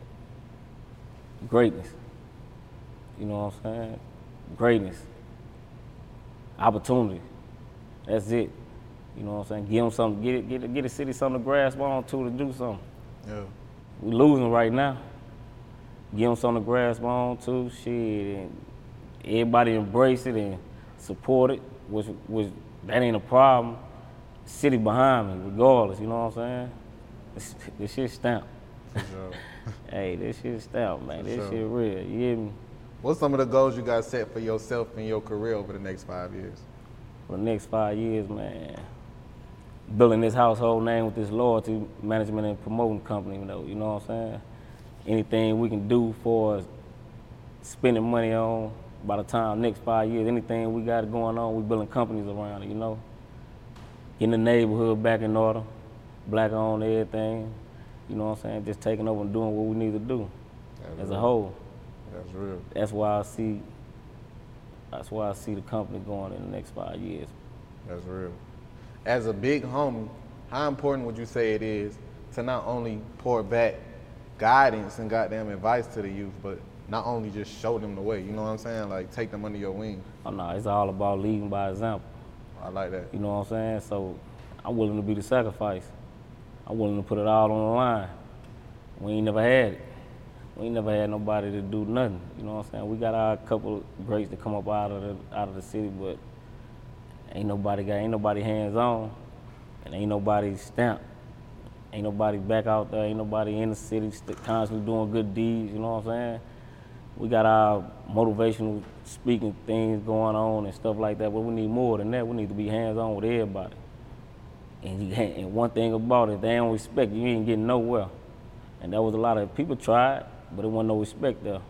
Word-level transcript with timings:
greatness. 1.47 1.87
You 3.19 3.25
know 3.25 3.45
what 3.45 3.53
I'm 3.53 3.63
saying? 3.63 3.99
Greatness. 4.57 4.97
Opportunity. 6.57 7.21
That's 8.05 8.29
it. 8.31 8.49
You 9.17 9.23
know 9.23 9.33
what 9.33 9.41
I'm 9.41 9.47
saying? 9.47 9.67
Give 9.67 9.83
them 9.83 9.91
something, 9.91 10.23
get 10.23 10.35
it, 10.35 10.49
get 10.49 10.63
it, 10.63 10.73
get 10.73 10.81
the 10.83 10.89
city 10.89 11.13
something 11.13 11.41
to 11.41 11.43
grasp 11.43 11.79
on 11.79 12.03
to 12.05 12.23
to 12.23 12.29
do 12.29 12.53
something. 12.53 12.79
Yeah. 13.27 13.43
We 14.01 14.13
losing 14.13 14.49
right 14.49 14.71
now. 14.71 14.97
Give 16.15 16.29
them 16.29 16.35
something 16.35 16.63
to 16.63 16.65
grasp 16.65 17.03
on 17.03 17.37
to, 17.37 17.69
shit, 17.69 18.37
and 18.37 18.65
everybody 19.23 19.75
embrace 19.75 20.25
it 20.25 20.35
and 20.35 20.57
support 20.97 21.51
it, 21.51 21.61
which, 21.87 22.07
which 22.27 22.49
that 22.87 23.01
ain't 23.01 23.15
a 23.15 23.19
problem. 23.19 23.77
City 24.45 24.77
behind 24.77 25.27
me, 25.43 25.49
regardless, 25.51 25.99
you 25.99 26.07
know 26.07 26.25
what 26.25 26.37
I'm 26.37 26.67
saying? 26.67 26.71
This, 27.35 27.55
this 27.79 27.93
shit 27.93 28.11
stamped. 28.11 28.47
Sure. 28.95 29.31
Hey, 29.91 30.15
this 30.15 30.41
shit 30.41 30.59
stout, 30.61 31.05
man. 31.05 31.19
For 31.19 31.23
This 31.23 31.35
sure. 31.35 31.51
shit 31.51 31.67
real. 31.67 31.99
You 32.01 32.19
hear 32.19 32.35
me? 32.35 32.51
What's 33.03 33.19
some 33.19 33.33
of 33.33 33.39
the 33.39 33.45
goals 33.45 33.77
you 33.77 33.83
got 33.83 34.03
set 34.05 34.33
for 34.33 34.39
yourself 34.39 34.87
and 34.97 35.07
your 35.07 35.21
career 35.21 35.53
over 35.53 35.71
the 35.73 35.79
next 35.79 36.03
five 36.05 36.33
years? 36.33 36.57
For 37.27 37.37
the 37.37 37.43
next 37.43 37.67
five 37.67 37.95
years, 37.97 38.27
man, 38.27 38.79
building 39.95 40.21
this 40.21 40.33
household 40.33 40.83
name 40.83 41.05
with 41.05 41.15
this 41.15 41.29
loyalty 41.29 41.81
management 42.01 42.47
and 42.47 42.61
promoting 42.63 43.01
company, 43.01 43.37
you 43.37 43.45
know, 43.45 43.63
you 43.63 43.75
know 43.75 43.93
what 43.93 44.01
I'm 44.03 44.07
saying? 44.07 44.41
Anything 45.07 45.59
we 45.59 45.69
can 45.69 45.87
do 45.87 46.13
for 46.23 46.63
spending 47.61 48.09
money 48.09 48.33
on 48.33 48.71
by 49.05 49.17
the 49.17 49.23
time 49.23 49.61
next 49.61 49.79
five 49.83 50.09
years, 50.09 50.27
anything 50.27 50.73
we 50.73 50.81
got 50.81 51.09
going 51.11 51.37
on, 51.37 51.55
we 51.55 51.61
building 51.61 51.87
companies 51.87 52.27
around 52.27 52.63
it, 52.63 52.69
you 52.69 52.75
know? 52.75 52.99
Getting 54.21 54.33
the 54.33 54.37
neighborhood 54.37 55.01
back 55.01 55.21
in 55.21 55.35
order, 55.35 55.63
black 56.27 56.51
on 56.51 56.83
everything, 56.83 57.51
you 58.07 58.15
know 58.15 58.25
what 58.25 58.37
I'm 58.37 58.41
saying? 58.43 58.65
Just 58.65 58.79
taking 58.79 59.07
over 59.07 59.21
and 59.21 59.33
doing 59.33 59.57
what 59.57 59.65
we 59.65 59.75
need 59.75 59.93
to 59.93 59.99
do 59.99 60.29
as 60.99 61.09
a 61.09 61.17
whole. 61.17 61.55
That's 62.13 62.31
real. 62.31 62.61
That's 62.71 62.91
why 62.91 63.17
I 63.17 63.23
see. 63.23 63.63
That's 64.91 65.09
why 65.09 65.31
I 65.31 65.33
see 65.33 65.55
the 65.55 65.61
company 65.61 65.97
going 66.05 66.33
in 66.33 66.43
the 66.43 66.55
next 66.55 66.69
five 66.69 66.97
years. 66.97 67.29
That's 67.87 68.05
real. 68.05 68.31
As 69.07 69.25
a 69.25 69.33
big 69.33 69.63
homie, 69.63 70.07
how 70.51 70.67
important 70.67 71.07
would 71.07 71.17
you 71.17 71.25
say 71.25 71.55
it 71.55 71.63
is 71.63 71.97
to 72.35 72.43
not 72.43 72.63
only 72.67 73.01
pour 73.17 73.41
back 73.41 73.73
guidance 74.37 74.99
and 74.99 75.09
goddamn 75.09 75.49
advice 75.49 75.87
to 75.95 76.03
the 76.03 76.09
youth, 76.09 76.33
but 76.43 76.59
not 76.89 77.07
only 77.07 77.31
just 77.31 77.59
show 77.59 77.79
them 77.79 77.95
the 77.95 78.01
way, 78.01 78.21
you 78.21 78.33
know 78.33 78.43
what 78.43 78.49
I'm 78.49 78.57
saying? 78.59 78.87
Like 78.87 79.11
take 79.11 79.31
them 79.31 79.45
under 79.45 79.57
your 79.57 79.71
wing. 79.71 80.03
Oh 80.27 80.29
no, 80.29 80.47
it's 80.51 80.67
all 80.67 80.89
about 80.89 81.21
leading 81.21 81.49
by 81.49 81.71
example. 81.71 82.10
I 82.63 82.69
like 82.69 82.91
that. 82.91 83.05
You 83.11 83.19
know 83.19 83.39
what 83.39 83.43
I'm 83.43 83.49
saying? 83.49 83.81
So 83.81 84.19
I'm 84.63 84.77
willing 84.77 84.97
to 84.97 85.01
be 85.01 85.13
the 85.13 85.23
sacrifice. 85.23 85.83
I'm 86.67 86.77
willing 86.77 87.01
to 87.01 87.07
put 87.07 87.17
it 87.17 87.27
all 87.27 87.51
on 87.51 87.71
the 87.71 87.75
line. 87.75 88.09
We 88.99 89.13
ain't 89.13 89.25
never 89.25 89.41
had 89.41 89.73
it. 89.73 89.81
We 90.55 90.65
ain't 90.65 90.75
never 90.75 90.91
had 90.91 91.09
nobody 91.09 91.51
to 91.51 91.61
do 91.61 91.85
nothing. 91.85 92.21
You 92.37 92.43
know 92.43 92.55
what 92.55 92.65
I'm 92.65 92.71
saying? 92.71 92.89
We 92.89 92.97
got 92.97 93.15
our 93.15 93.37
couple 93.37 93.83
greats 94.05 94.29
to 94.29 94.37
come 94.37 94.53
up 94.53 94.67
out 94.67 94.91
of 94.91 95.01
the 95.01 95.35
out 95.35 95.47
of 95.47 95.55
the 95.55 95.61
city, 95.61 95.87
but 95.87 96.17
ain't 97.33 97.47
nobody 97.47 97.83
got 97.83 97.95
ain't 97.95 98.11
nobody 98.11 98.41
hands 98.41 98.75
on, 98.75 99.11
and 99.85 99.95
ain't 99.95 100.09
nobody 100.09 100.55
stamped. 100.55 101.03
Ain't 101.93 102.03
nobody 102.03 102.37
back 102.37 102.67
out 102.67 102.91
there. 102.91 103.05
Ain't 103.05 103.17
nobody 103.17 103.57
in 103.57 103.69
the 103.71 103.75
city 103.75 104.11
constantly 104.43 104.85
doing 104.85 105.11
good 105.11 105.33
deeds. 105.33 105.73
You 105.73 105.79
know 105.79 105.95
what 105.95 106.07
I'm 106.07 106.19
saying? 106.19 106.39
We 107.17 107.27
got 107.29 107.45
our 107.45 107.83
motivational 108.09 108.81
speaking 109.03 109.55
things 109.65 110.03
going 110.05 110.35
on 110.35 110.65
and 110.65 110.73
stuff 110.73 110.97
like 110.97 111.17
that, 111.19 111.31
but 111.31 111.39
we 111.41 111.53
need 111.53 111.69
more 111.69 111.97
than 111.97 112.11
that. 112.11 112.27
We 112.27 112.35
need 112.35 112.49
to 112.49 112.55
be 112.55 112.67
hands 112.67 112.97
on 112.97 113.15
with 113.15 113.25
everybody. 113.25 113.75
And, 114.83 115.09
you, 115.09 115.13
and 115.13 115.53
one 115.53 115.69
thing 115.69 115.93
about 115.93 116.29
it, 116.29 116.41
they 116.41 116.55
don't 116.55 116.71
respect 116.71 117.11
you. 117.11 117.21
You 117.21 117.27
ain't 117.27 117.45
getting 117.45 117.67
nowhere. 117.67 118.07
And 118.81 118.93
that 118.93 119.01
was 119.01 119.13
a 119.13 119.17
lot 119.17 119.37
of 119.37 119.53
people 119.55 119.75
tried, 119.75 120.25
but 120.51 120.65
it 120.65 120.67
wasn't 120.67 120.87
no 120.87 120.99
respect 120.99 121.43
there. 121.43 121.61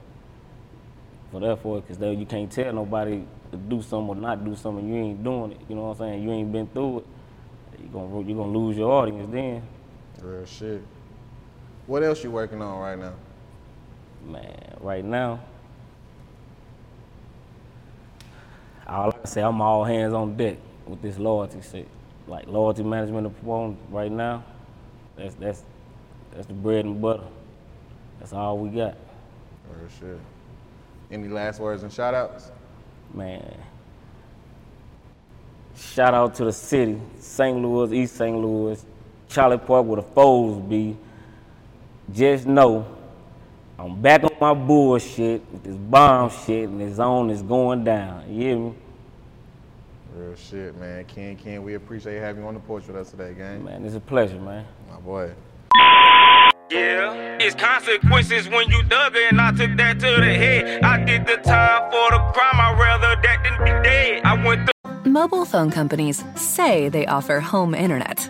For 1.32 1.40
therefore, 1.40 1.82
because 1.82 2.00
you 2.18 2.26
can't 2.26 2.52
tell 2.52 2.74
nobody 2.74 3.24
to 3.52 3.58
do 3.58 3.82
something 3.82 4.10
or 4.10 4.16
not 4.16 4.44
do 4.44 4.56
something. 4.56 4.88
You 4.88 4.96
ain't 4.96 5.24
doing 5.24 5.52
it. 5.52 5.60
You 5.68 5.76
know 5.76 5.84
what 5.88 5.92
I'm 5.92 5.98
saying? 5.98 6.24
You 6.24 6.32
ain't 6.32 6.52
been 6.52 6.68
through 6.68 7.00
it. 7.00 7.06
You're 7.80 7.92
gonna 7.92 8.22
you're 8.22 8.38
gonna 8.38 8.58
lose 8.58 8.78
your 8.78 8.92
audience 8.92 9.30
then. 9.32 9.64
Real 10.22 10.46
shit. 10.46 10.82
What 11.88 12.04
else 12.04 12.24
you 12.24 12.32
working 12.32 12.62
on 12.62 12.80
right 12.80 12.98
now? 12.98 13.14
Man, 14.26 14.78
right 14.80 15.04
now, 15.04 15.40
all 18.88 19.10
I 19.10 19.12
can 19.12 19.26
say, 19.26 19.42
I'm 19.42 19.62
all 19.62 19.84
hands 19.84 20.14
on 20.14 20.36
deck 20.36 20.58
with 20.86 21.02
this 21.02 21.18
loyalty 21.18 21.60
shit. 21.62 21.88
Like 22.28 22.48
loyalty 22.48 22.84
management 22.84 23.28
upon 23.28 23.78
right 23.90 24.12
now, 24.12 24.44
that's 25.16 25.36
that's 25.36 25.64
that's 26.34 26.48
the 26.48 26.54
bread 26.54 26.86
and 26.86 27.02
butter. 27.02 27.24
That's 28.20 28.34
all 28.34 28.58
we 28.58 28.70
got. 28.70 28.96
Real 29.70 29.90
shit. 30.00 30.20
Any 31.12 31.28
last 31.28 31.60
words 31.60 31.84
and 31.84 31.92
shout 31.92 32.14
outs? 32.14 32.52
Man. 33.14 33.58
Shout 35.76 36.14
out 36.14 36.36
to 36.36 36.46
the 36.46 36.54
city, 36.54 37.02
St. 37.20 37.58
Louis, 37.58 37.92
East 37.94 38.16
St. 38.16 38.38
Louis, 38.38 38.86
Charlie 39.28 39.58
Park 39.58 39.86
where 39.86 39.98
the 39.98 40.08
foes 40.08 40.62
be. 40.62 40.96
Just 42.14 42.46
know 42.46 42.86
I'm 43.82 44.00
back 44.00 44.24
on 44.24 44.30
my 44.40 44.54
bullshit 44.54 45.42
with 45.52 45.64
this 45.64 45.76
bomb 45.76 46.30
shit 46.30 46.70
and 46.70 46.80
this 46.80 46.98
zone 46.98 47.32
is 47.32 47.42
going 47.42 47.84
down. 47.84 48.30
You 48.30 48.40
hear 48.40 48.56
me? 48.56 48.74
Real 50.16 50.36
shit, 50.36 50.78
man. 50.78 51.04
Kin, 51.06 51.36
Kin, 51.36 51.64
we 51.64 51.74
appreciate 51.74 52.20
having 52.20 52.44
you 52.44 52.48
on 52.48 52.54
the 52.54 52.60
porch 52.60 52.86
with 52.86 52.96
us 52.96 53.10
today, 53.10 53.34
gang. 53.34 53.64
Man, 53.64 53.84
it's 53.84 53.96
a 53.96 54.00
pleasure, 54.00 54.40
man. 54.40 54.68
My 54.88 55.00
boy. 55.00 55.32
Yeah, 56.70 57.40
it's 57.42 57.56
consequences 57.56 58.48
when 58.50 58.70
you 58.70 58.84
dug 58.84 59.16
it, 59.16 59.32
and 59.32 59.42
I 59.42 59.52
took 59.52 59.76
that 59.78 60.00
to 60.00 60.16
the 60.16 60.32
head. 60.32 60.84
I 60.84 61.04
did 61.04 61.26
the 61.26 61.38
time 61.38 61.90
for 61.90 62.12
the 62.12 62.20
crime, 62.34 62.62
I'd 62.62 62.78
rather 62.80 63.20
that 63.20 63.44
than 63.44 63.58
be 63.66 63.90
dead. 63.90 64.22
I 64.24 64.46
went 64.46 64.70
through. 64.70 65.12
Mobile 65.12 65.44
phone 65.44 65.72
companies 65.72 66.24
say 66.36 66.88
they 66.88 67.08
offer 67.08 67.40
home 67.40 67.74
internet. 67.74 68.30